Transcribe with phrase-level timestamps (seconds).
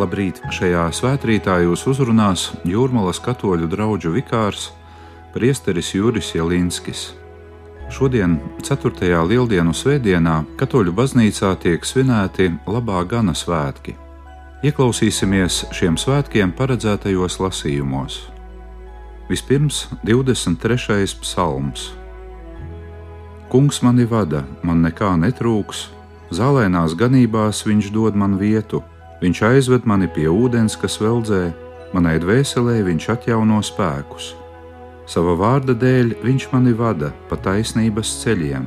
[0.00, 0.38] Labrīt!
[0.48, 4.70] Šajā svētkrītā jūs uzrunās Jūrmalas katoļu draugu vikārs
[5.34, 7.10] Priesteris Juris Jelinskis.
[7.92, 9.10] Šodien, 4.
[9.28, 13.92] lieldienu svētdienā, katoļu baznīcā tiek svinēti labā gana svētki.
[14.64, 18.22] Ieklausīsimies šiem svētkiem paredzētajos lasījumos.
[19.28, 21.18] Vispirms 23.
[21.20, 21.90] psalms.
[23.52, 25.90] Kungs mani vada, man nekā netrūks,
[26.32, 28.80] zālēnās ganībās viņš dod man vietu
[29.20, 31.50] Viņš aizved mani pie ūdens, kas veldzē,
[31.92, 34.30] manai dvēselē viņš atjauno spēkus.
[35.10, 38.64] Sava vārda dēļ viņš mani vada pa taisnības ceļiem.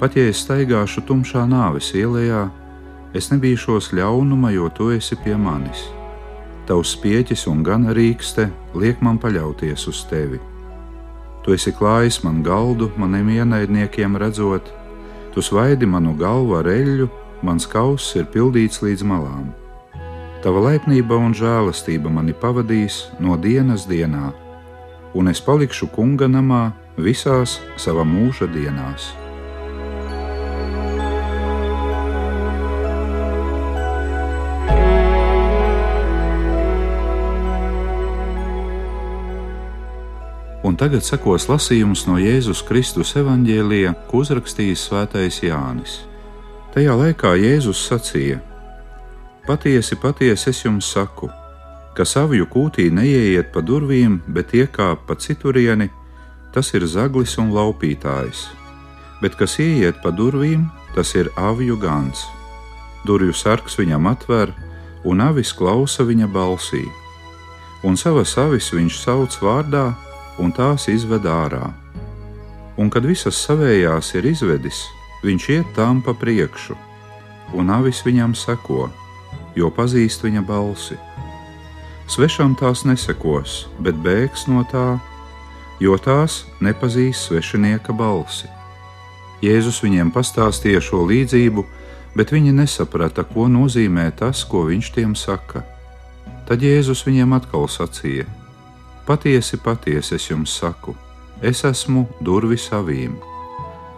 [0.00, 2.46] Pat ja es staigāšu tumšā nāves ielā,
[3.12, 5.88] es nebīšos ļaunuma, jo tu esi pie manis.
[6.68, 10.40] Tavs spieķis un gana rīkste liek man paļauties uz tevi.
[11.44, 14.68] Tu esi klājis man galdu, maniem ienaidniekiem redzot,
[15.34, 17.08] tu svaidi manu galvu ar eļļu
[17.42, 19.48] mans kauss ir pildīts līdz malām.
[20.42, 24.32] Tava laipnība un žēlastība mani pavadīs no dienas dienā,
[25.14, 29.10] un es palikšu kunga namā visās sava mūža dienās.
[40.68, 46.02] Un tagad sekos lasījums no Jēzus Kristus evanģēlija, ko uzrakstījis Svētais Jānis.
[46.78, 48.36] Tajā laikā Jēzus sacīja:
[49.48, 51.26] Patiesi, patiesi es jums saku,
[51.96, 55.88] ka savju kūtī neieiet pa durvīm, bet iekāp pa citurieni,
[56.54, 58.44] tas ir zaglis un laupītājs.
[59.18, 62.22] Bet kas ieiet pa durvīm, tas ir avju gans.
[63.02, 64.52] Durvju sargs viņam atver,
[65.02, 66.84] un avis klausa viņa balsī.
[67.82, 69.88] Un savas avis viņš sauc vārdā,
[70.38, 71.72] un tās izved ārā.
[72.78, 74.86] Un kad visas savējās ir izvedis,
[75.22, 76.76] Viņš iet tām pa priekšu,
[77.58, 78.86] un avis viņam seko,
[79.58, 80.98] jo pazīst viņa balsi.
[82.08, 85.00] Svešam tās nesekos, bet bēgs no tā,
[85.82, 88.48] jo tās nepazīst svešinieka balsi.
[89.42, 91.64] Jēzus viņiem pastāstīja šo līdzību,
[92.18, 95.62] bet viņi nesaprata, ko nozīmē tas, ko viņš tiem saka.
[96.48, 98.26] Tad Jēzus viņiem atkal sacīja:
[99.06, 100.96] Patiesi, patiesi es jums saku,
[101.42, 103.18] es esmu durvis avīm.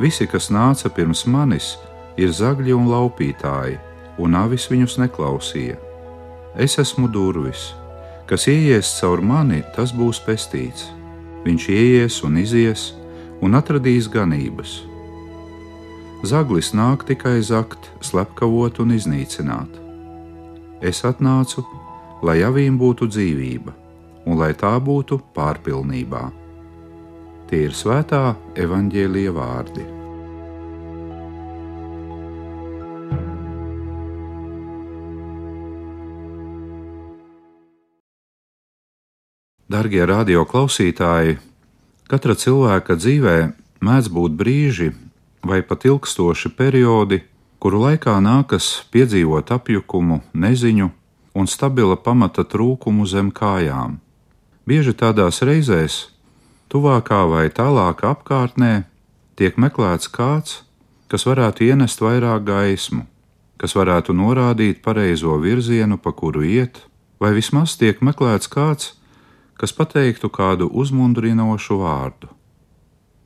[0.00, 1.74] Visi, kas nāca pirms manis,
[2.16, 3.76] ir zagļi un laupītāji,
[4.20, 5.76] un avis viņus neklausīja.
[6.56, 7.70] Es esmu durvis,
[8.26, 10.88] kas ieies caur mani, tas būs pestīts.
[11.44, 12.90] Viņš ieies un izies
[13.44, 14.80] un atradīs ganības.
[16.24, 19.78] Zaglis nāk tikai zakt, slepkavot un iznīcināt.
[20.80, 21.64] Es atnācu,
[22.24, 23.72] lai avīm būtu dzīvība,
[24.24, 26.39] un lai tā būtu pārpilnībā.
[27.50, 29.82] Tie ir svētā evaņģēlīja vārdi.
[39.70, 41.40] Darbie radioklausītāji,
[42.06, 43.34] katra cilvēka dzīvē
[43.82, 44.92] mēdz būt brīži
[45.42, 47.24] vai pat ilgstoši periodi,
[47.58, 50.90] kuru laikā nākas piedzīvot apjukumu, neziņu
[51.34, 53.98] un stabila pamata trūkumu zem kājām.
[54.70, 56.00] Bieži tādās reizēs
[56.70, 58.84] tuvākā vai tālākā apkārtnē
[59.36, 60.62] tiek meklēts kāds,
[61.10, 63.06] kas varētu ienest vairāk gaismu,
[63.58, 66.84] kas varētu norādīt pareizo virzienu, pa kuru iet,
[67.20, 68.94] vai vismaz tiek meklēts kāds,
[69.58, 72.30] kas pateiktu kādu uzmundrinošu vārdu.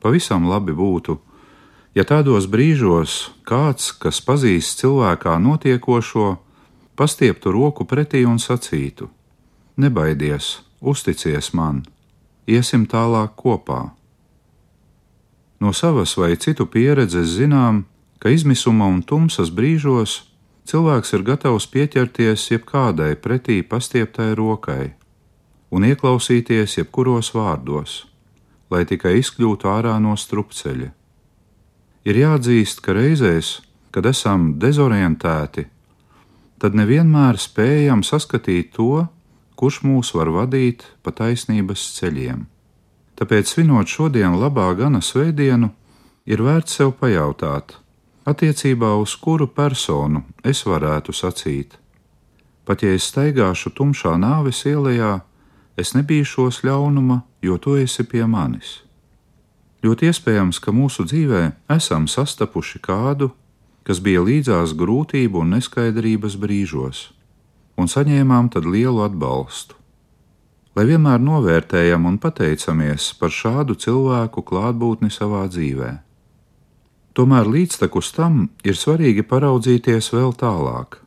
[0.01, 1.15] Pavisam labi būtu,
[1.95, 6.35] ja tādos brīžos kāds, kas pazīst cilvēkā notiekošo,
[6.99, 9.09] pastieptu roku pretī un sacītu:
[9.77, 11.83] Nebaidies, uzticies man!
[12.47, 13.91] Iesim tālāk kopā.
[15.59, 17.85] No savas vai citu pieredzes zinām,
[18.19, 20.23] ka izmisuma un tumsas brīžos
[20.65, 24.93] cilvēks ir gatavs pieķerties jebkādai pretī pastieptai rokai
[25.75, 28.05] un ieklausīties jebkuros vārdos,
[28.71, 30.91] lai tikai izkļūtu ārā no strupceļa.
[32.05, 33.59] Ir jāatzīst, ka reizēs,
[33.91, 35.65] kad esam dezorientēti,
[36.61, 39.07] tad nevienmēr spējam saskatīt to,
[39.55, 42.45] kurš mūs var vadīt pa taisnības ceļiem.
[43.15, 45.71] Tāpēc, svinot šodien labā gana svētdienu,
[46.27, 47.77] ir vērts sev pajautāt,
[48.27, 51.77] attiecībā uz kuru personu es varētu sacīt.
[52.65, 55.21] Pat ja es staigāšu tumšā nāves ielā,
[55.77, 58.81] es nebīšos ļaunuma, jo tu esi pie manis.
[59.85, 61.43] Ļoti iespējams, ka mūsu dzīvē
[61.75, 63.29] esam sastapuši kādu,
[63.85, 67.11] kas bija līdzās grūtību un neskaidrības brīžos
[67.77, 69.75] un saņēmām tad lielu atbalstu.
[70.75, 75.91] Lai vienmēr novērtējam un pateicamies par šādu cilvēku klātbūtni savā dzīvē.
[77.15, 80.99] Tomēr līdztekus tam ir svarīgi paraudzīties vēl tālāk.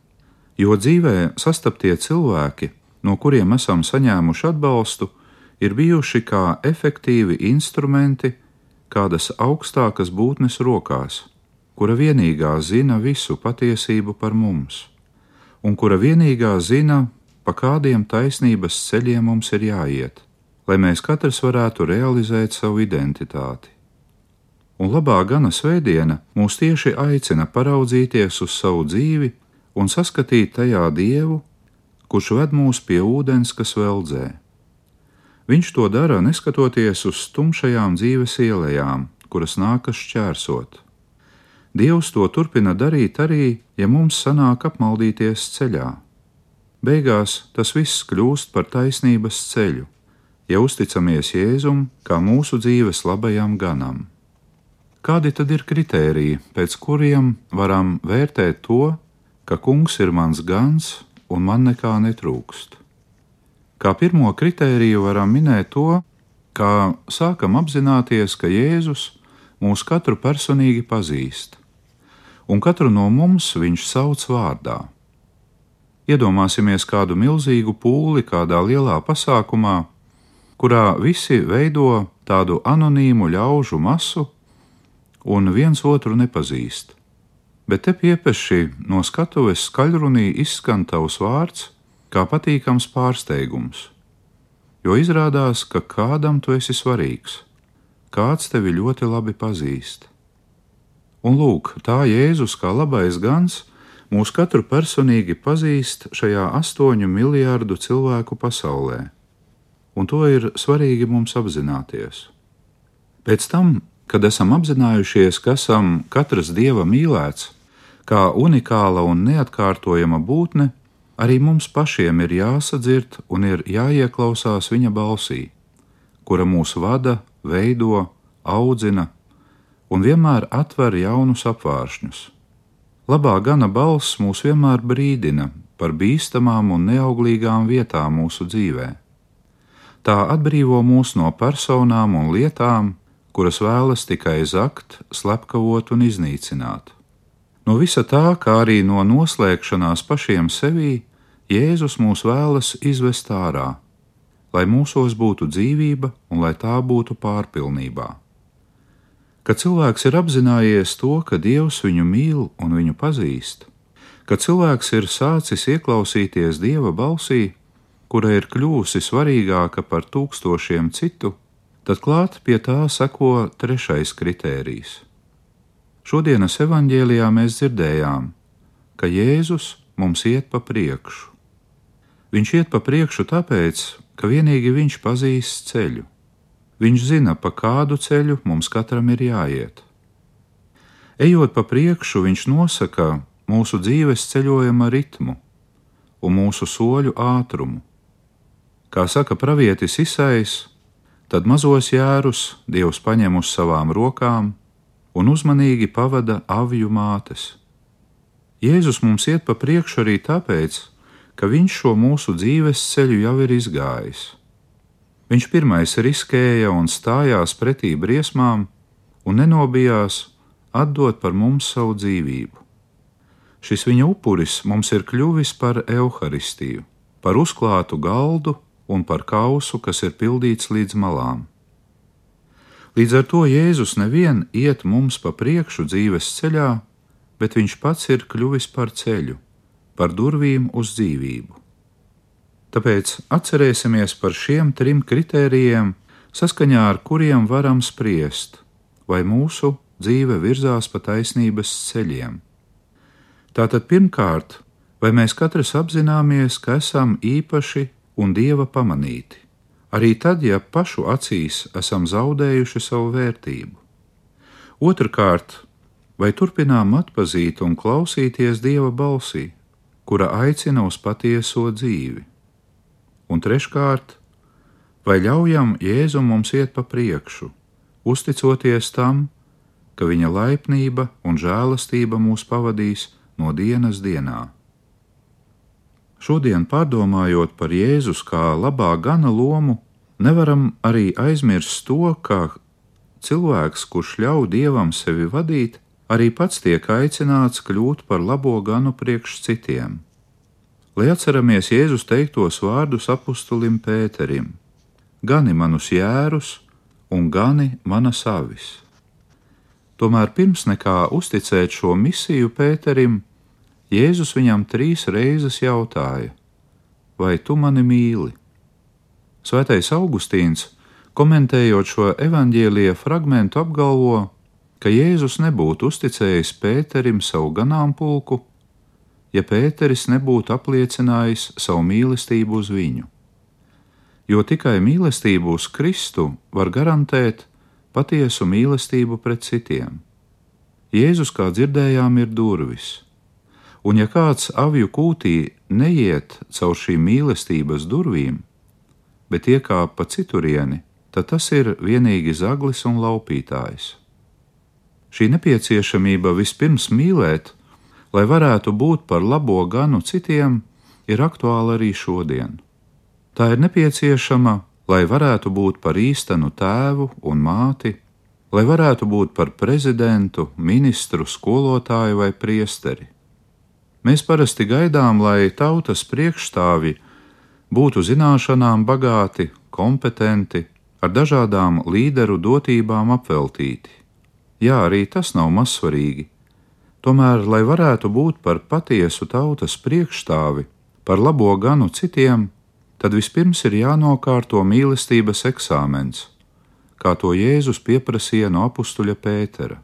[0.56, 2.71] Jo dzīvē sastaptie cilvēki,
[3.05, 5.11] no kuriem esam saņēmuši atbalstu,
[5.61, 8.32] ir bijuši kā efektīvi instrumenti
[8.88, 11.26] kādas augstākas būtnes rokās,
[11.76, 14.87] kura vienīgā zina visu patiesību par mums,
[15.63, 17.07] un kura vienīgā zina,
[17.45, 20.23] pa kādiem taisnības ceļiem mums ir jāiet,
[20.69, 23.73] lai mēs katrs varētu realizēt savu identitāti.
[24.79, 29.33] Un labā gana svētdiena mūs tieši aicina paraudzīties uz savu dzīvi
[29.75, 31.41] un saskatīt tajā dievu,
[32.09, 34.37] kurš ved mūs pie ūdens, kas veldzē.
[35.49, 40.83] Viņš to dara neskatoties uz tumšajām dzīves ielām, kuras nākas šķērsot.
[41.76, 45.97] Dievs to turpina darīt arī, ja mums sanāk apmaldīties ceļā
[46.79, 49.87] Beigās tas viss kļūst par taisnības ceļu,
[50.47, 54.06] ja uzticamies Jēzum kā mūsu dzīves labajam ganam.
[55.03, 58.94] Kādi tad ir kritēriji, pēc kuriem varam vērtēt to,
[59.43, 62.79] ka kungs ir mans gans un man nekā netrūkst?
[63.82, 66.03] Kā pirmo kritēriju varam minēt to,
[66.55, 69.19] kā sākam apzināties, ka Jēzus
[69.59, 71.58] mūs katru personīgi pazīst,
[72.49, 74.79] un katru no mums viņš sauc vārdā.
[76.09, 79.83] Iedomāsimies kādu milzīgu pūli kādā lielā pasākumā,
[80.56, 84.25] kurā visi veido tādu anonīmu ļaužu masu
[85.25, 86.95] un viens otru nepazīst.
[87.69, 91.69] Bet te piepeši no skatuves skaļrunī izskan tavs vārds
[92.09, 93.91] kā patīkams pārsteigums,
[94.81, 97.43] jo izrādās, ka kādam tu esi svarīgs,
[98.09, 100.09] kāds tevi ļoti labi pazīst.
[101.26, 103.65] Un lūk, tā Jēzus kā labais gans
[104.15, 109.09] mūs katru personīgi pazīst šajā astoņu miljārdu cilvēku pasaulē,
[109.99, 112.29] un to ir svarīgi mums apzināties.
[113.26, 117.50] Pēc tam, kad esam apzinājušies, ka esam katrs dieva mīlēts,
[118.09, 120.71] kā unikāla un neatkārtojama būtne,
[121.19, 125.50] arī mums pašiem ir jāsadzird un ir jāieklausās viņa balsī,
[126.25, 128.06] kura mūs vada, veido,
[128.47, 129.11] audzina
[129.88, 132.26] un vienmēr atver jaunus apvāršņus
[133.08, 135.46] Labā gana balss mūs vienmēr brīdina
[135.81, 138.88] par bīstamām un neauglīgām vietām mūsu dzīvē.
[140.05, 142.93] Tā atbrīvo mūs no personām un lietām,
[143.32, 146.93] kuras vēlas tikai zakt, slepkavot un iznīcināt.
[147.64, 151.00] No visa tā, kā arī no noslēgšanās pašiem sevī,
[151.49, 153.79] Jēzus mūs vēlas izvest ārā,
[154.52, 158.19] lai mūsos būtu dzīvība un lai tā būtu pārpilnībā.
[159.49, 163.65] Kad cilvēks ir apzinājies to, ka Dievs viņu mīl un viņu pazīst,
[164.29, 167.55] kad cilvēks ir sācis ieklausīties Dieva balsī,
[168.12, 171.33] kura ir kļuvusi svarīgāka par tūkstošiem citu,
[171.89, 174.99] tad klāt pie tā seko trešais kritērijs.
[176.05, 178.29] Šodienas evanģēlijā mēs dzirdējām,
[179.00, 181.33] ka Jēzus mums iet pa priekšu.
[182.37, 183.81] Viņš iet pa priekšu tāpēc,
[184.21, 186.05] ka vienīgi viņš pazīst ceļu.
[186.78, 189.82] Viņš zina, pa kādu ceļu mums katram ir jāiet.
[191.18, 193.08] Ejot pa priekšu, viņš nosaka
[193.50, 195.35] mūsu dzīves ceļojuma ritmu
[196.23, 197.80] un mūsu soļu ātrumu.
[198.94, 200.52] Kā saka pravietis Isais,
[201.28, 204.54] tad mazos jērus Dievs paņem uz savām rokām
[205.18, 207.56] un uzmanīgi pavada avju mātes.
[208.62, 210.78] Jēzus mums iet pa priekšu arī tāpēc,
[211.38, 214.23] ka viņš šo mūsu dzīves ceļu jau ir izgājis.
[215.28, 218.64] Viņš pirmais riskēja un stājās pretī briesmām
[219.28, 220.30] un nenobijās
[220.73, 222.56] atdot par mums savu dzīvību.
[223.61, 226.85] Šis viņa upuris mums ir kļuvis par evaharistiju,
[227.20, 228.56] par uzklātu galdu
[228.88, 231.44] un par kausu, kas ir pildīts līdz malām.
[232.97, 236.70] Līdz ar to Jēzus nevien iet mums pa priekšu dzīves ceļā,
[237.38, 239.37] bet viņš pats ir kļuvis par ceļu,
[239.94, 241.58] par durvīm uz dzīvību.
[242.69, 245.95] Tāpēc atcerēsimies par šiem trim kritērijiem,
[246.37, 248.61] saskaņā ar kuriem varam spriest,
[249.09, 252.39] vai mūsu dzīve virzās pa taisnības ceļiem.
[253.57, 254.61] Tātad pirmkārt,
[255.01, 257.89] vai mēs katrs apzināmies, ka esam īpaši
[258.21, 259.41] un dieva pamanīti,
[259.91, 263.77] arī tad, ja pašu acīs esam zaudējuši savu vērtību.
[264.85, 265.63] Otrakārt,
[266.21, 269.55] vai turpinām atpazīt un klausīties dieva balsī,
[270.05, 272.29] kura aicina uz patieso dzīvi
[273.28, 274.16] un treškārt,
[275.06, 277.50] vai ļaujam Jēzum mums iet pa priekšu,
[278.04, 279.28] uzticoties tam,
[279.97, 283.08] ka viņa laipnība un žēlastība mūs pavadīs
[283.38, 284.49] no dienas dienā.
[286.18, 289.78] Šodien, pārdomājot par Jēzus kā labā gana lomu,
[290.18, 292.58] nevaram arī aizmirst to, ka
[293.23, 295.78] cilvēks, kurš ļauj dievam sevi vadīt,
[296.11, 300.00] arī pats tiek aicināts kļūt par labo ganu priekš citiem.
[300.99, 304.49] Lai atceramies Jēzus teiktos vārdus apustulim Pēterim:
[305.23, 306.57] Gani manus jērus
[307.14, 308.81] un gani manas avis.
[309.99, 313.21] Tomēr pirms nekā uzticēt šo misiju Pēterim,
[313.95, 316.33] Jēzus viņam trīs reizes jautāja:
[317.19, 318.35] Vai tu mani mīli?
[319.47, 320.67] Svētais Augustīns,
[321.14, 324.33] komentējot šo evaņģēlīja fragment, apgalvo,
[324.83, 328.43] ka Jēzus nebūtu uzticējis Pēterim savu ganāmpulku,
[329.32, 333.08] ja Pēteris nebūtu apliecinājis savu mīlestību uz viņu.
[334.28, 337.47] Jo tikai mīlestību uz Kristu var garantēt
[337.97, 340.00] patiesu mīlestību pret citiem.
[340.92, 342.99] Jēzus, kā dzirdējām, ir durvis
[343.88, 345.37] un ja kāds avju kūtī
[345.68, 348.42] neiet caur šīm mīlestības durvīm,
[349.32, 350.82] bet iekāp pa citurieni,
[351.14, 353.94] tad tas ir vienīgi zaglis un laupītājs.
[355.08, 357.54] Šī nepieciešamība vispirms mīlēt,
[358.12, 360.62] lai varētu būt par labo ganu citiem,
[361.09, 362.61] ir aktuāla arī šodien.
[363.35, 364.55] Tā ir nepieciešama,
[364.88, 367.95] lai varētu būt par īstenu tēvu un māti,
[368.53, 373.09] lai varētu būt par prezidentu, ministru, skolotāju vai priesteri.
[374.05, 376.95] Mēs parasti gaidām, lai tautas priekšstāvi
[377.75, 380.65] būtu zināšanām bagāti, kompetenti,
[381.03, 383.91] ar dažādām līderu dotībām apveltīti.
[384.65, 386.27] Jā, arī tas nav mazsvarīgi.
[387.05, 390.67] Tomēr, lai varētu būt par patiesu tautas priekšstāvi,
[391.07, 392.49] par labo ganu citiem,
[392.99, 396.26] tad vispirms ir jānokārto mīlestības eksāmens,
[396.99, 399.78] kā to Jēzus pieprasīja no apstuļa Pētera.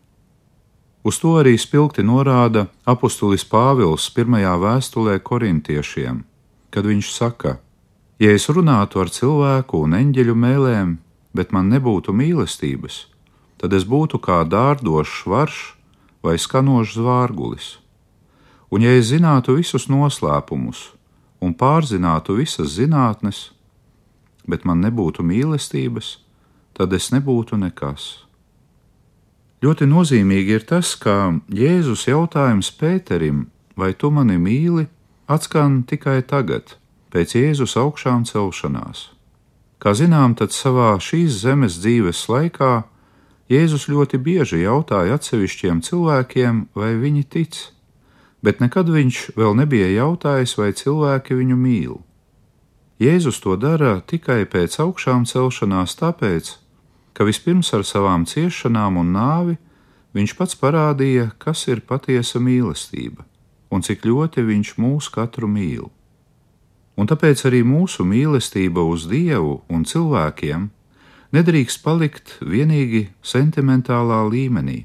[1.04, 6.22] Uz to arī spilgti norāda apustulis Pāvils pirmajā vēstulē korintiešiem,
[6.72, 7.58] kad viņš saka:
[8.18, 10.96] Ja es runātu ar cilvēku un eņģeļu mēlēm,
[11.36, 13.04] bet man nebūtu mīlestības,
[13.60, 15.60] tad es būtu kā dārdošs varš
[16.24, 17.70] vai skanošs zvārgulis.
[18.72, 20.88] Un ja es zinātu visus noslēpumus
[21.44, 23.50] un pārzinātu visas zinātnes,
[24.48, 26.18] bet man nebūtu mīlestības,
[26.76, 28.24] tad es nebūtu nekas.
[29.64, 34.88] Ļoti nozīmīgi ir tas, ka Jēzus jautājums Pēterim, vai tu mani mīli,
[35.28, 36.76] atskan tikai tagad,
[37.12, 39.10] pēc Jēzus augšām celšanās.
[39.80, 42.72] Kā zinām, tad savā šīs zemes dzīves laikā
[43.54, 47.58] Jēzus ļoti bieži jautāja atsevišķiem cilvēkiem, vai viņi tic,
[48.42, 51.94] bet nekad viņš vēl nebija jautājis, vai cilvēki viņu mīl.
[52.98, 56.56] Jēzus to dara tikai pēc augšām celšanās, tāpēc,
[57.14, 59.54] ka vispirms ar savām ciešanām un nāvi
[60.18, 63.28] viņš pats parādīja, kas ir patiesa mīlestība
[63.74, 65.88] un cik ļoti viņš mūs katru mīl.
[66.94, 70.68] Un tāpēc arī mūsu mīlestība uz Dievu un cilvēkiem
[71.34, 74.84] nedrīkst palikt vienīgi sentimentālā līmenī,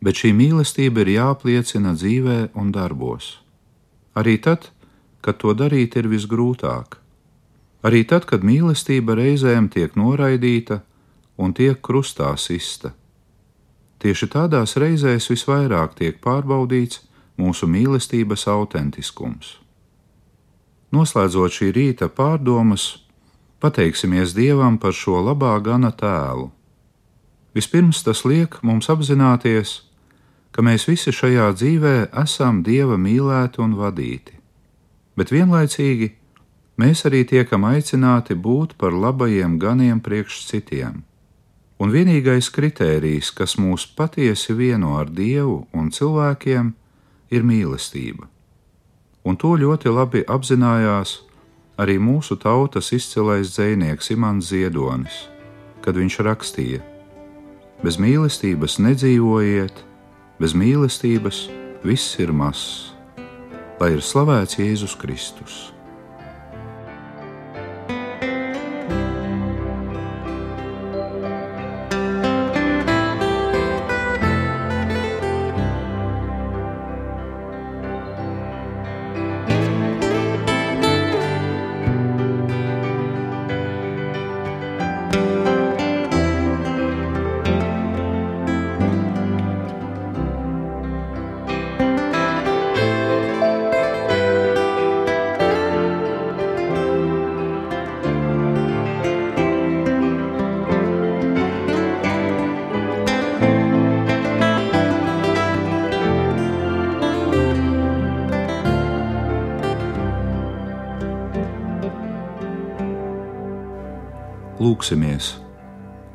[0.00, 3.36] bet šī mīlestība ir jāpliecina dzīvē un darbos.
[4.16, 4.70] Arī tad,
[5.20, 6.96] kad to darīt ir visgrūtāk.
[7.86, 10.80] Arī tad, kad mīlestība reizēm tiek noraidīta,
[11.36, 12.94] un tiek krustā sista.
[14.00, 17.02] Tieši tādās reizēs visvairāk tiek pārbaudīts
[17.40, 19.56] mūsu mīlestības autentiskums.
[20.92, 23.05] Noslēdzot šī rīta pārdomas,
[23.60, 26.50] pateiksimies Dievam par šo labā gana tēlu.
[27.56, 29.80] Vispirms tas liek mums apzināties,
[30.52, 34.36] ka mēs visi šajā dzīvē esam Dieva mīlēti un vadīti,
[35.16, 36.12] bet vienlaicīgi
[36.76, 41.04] mēs arī tiekam aicināti būt par labajiem ganiem priekš citiem
[41.76, 46.70] Un vienīgais kritērijs, kas mūs patiesi vieno ar Dievu un cilvēkiem,
[47.28, 48.30] ir mīlestība.
[49.28, 51.18] Un to ļoti labi apzinājās
[51.76, 55.26] arī mūsu tautas izcilais dzinieks Imants Ziedonis,
[55.84, 56.82] kad viņš rakstīja:
[57.84, 59.84] Bez mīlestības nedzīvojiet,
[60.40, 61.46] bez mīlestības
[61.84, 62.92] viss ir mazs,
[63.80, 65.75] lai ir slavēts Jēzus Kristus.
[114.76, 115.38] Lūksimies!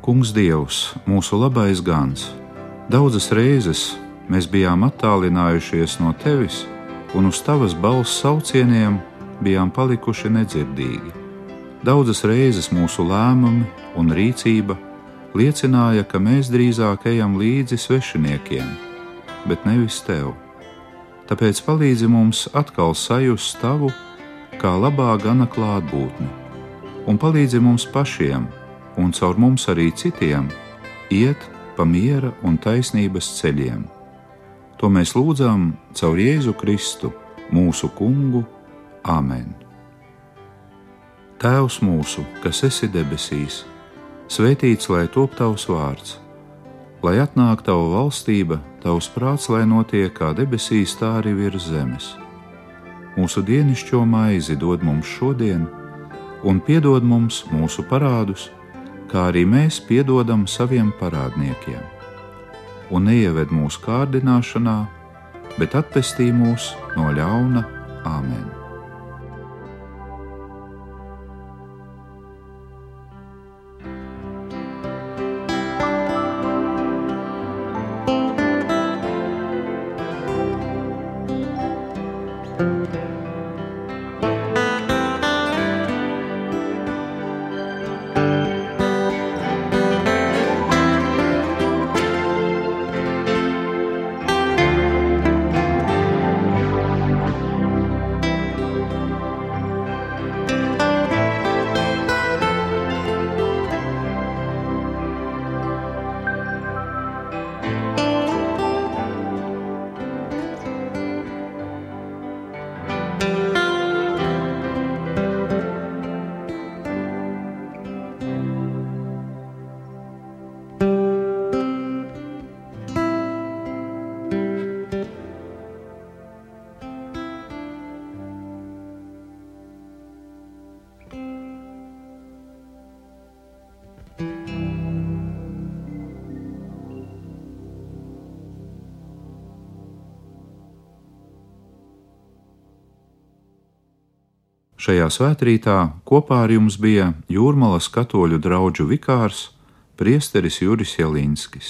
[0.06, 2.28] Kungs Dievs, mūsu labais gans,
[2.86, 3.80] daudzas reizes
[4.30, 6.60] mēs bijām attālinājušies no Tevis
[7.18, 9.00] un uz Tavas balss saucieniem
[9.42, 11.10] bijām palikuši nedzirdīgi.
[11.82, 13.64] Daudzas reizes mūsu lēmumi
[13.98, 14.76] un rīcība
[15.34, 18.68] liecināja, ka mēs drīzāk ejam līdzi svešiniekiem,
[19.50, 20.36] bet nevis tev.
[21.26, 23.90] Tāpēc palīdzi mums atkal sajust tavu
[24.62, 26.30] kā labā gana klātbūtni,
[27.06, 28.46] un palīdzi mums pašiem,
[29.00, 30.48] un caur mums arī citiem,
[31.10, 33.84] iet pa miera un taisnības ceļiem.
[34.78, 37.12] To mēs lūdzām caur Jēzu Kristu,
[37.54, 38.44] mūsu Kungu.
[39.02, 39.50] Āmen!
[41.42, 43.64] Tēvs mūsu, kas esi debesīs,
[44.30, 46.16] svētīts lai top tavs vārds,
[47.02, 52.12] lai atnāktu tava valstība, tavs prāts, lai notiek kā debesīs, tā arī virs zemes.
[53.16, 55.66] Mūsu dienascho maizi dod mums šodien,
[56.44, 58.50] un piedod mums mūsu parādus
[59.12, 61.82] kā arī mēs piedodam saviem parādniekiem.
[62.92, 64.78] Un neieved mūsu kārdināšanā,
[65.58, 67.68] bet atpestī mūs no ļauna
[68.08, 68.51] Āmen.
[144.82, 149.52] Šajā svētkrītā kopā ar jums bija Jūrmalas katoļu draugu vikārs
[149.94, 151.68] Priesteris Juris Jelinskis.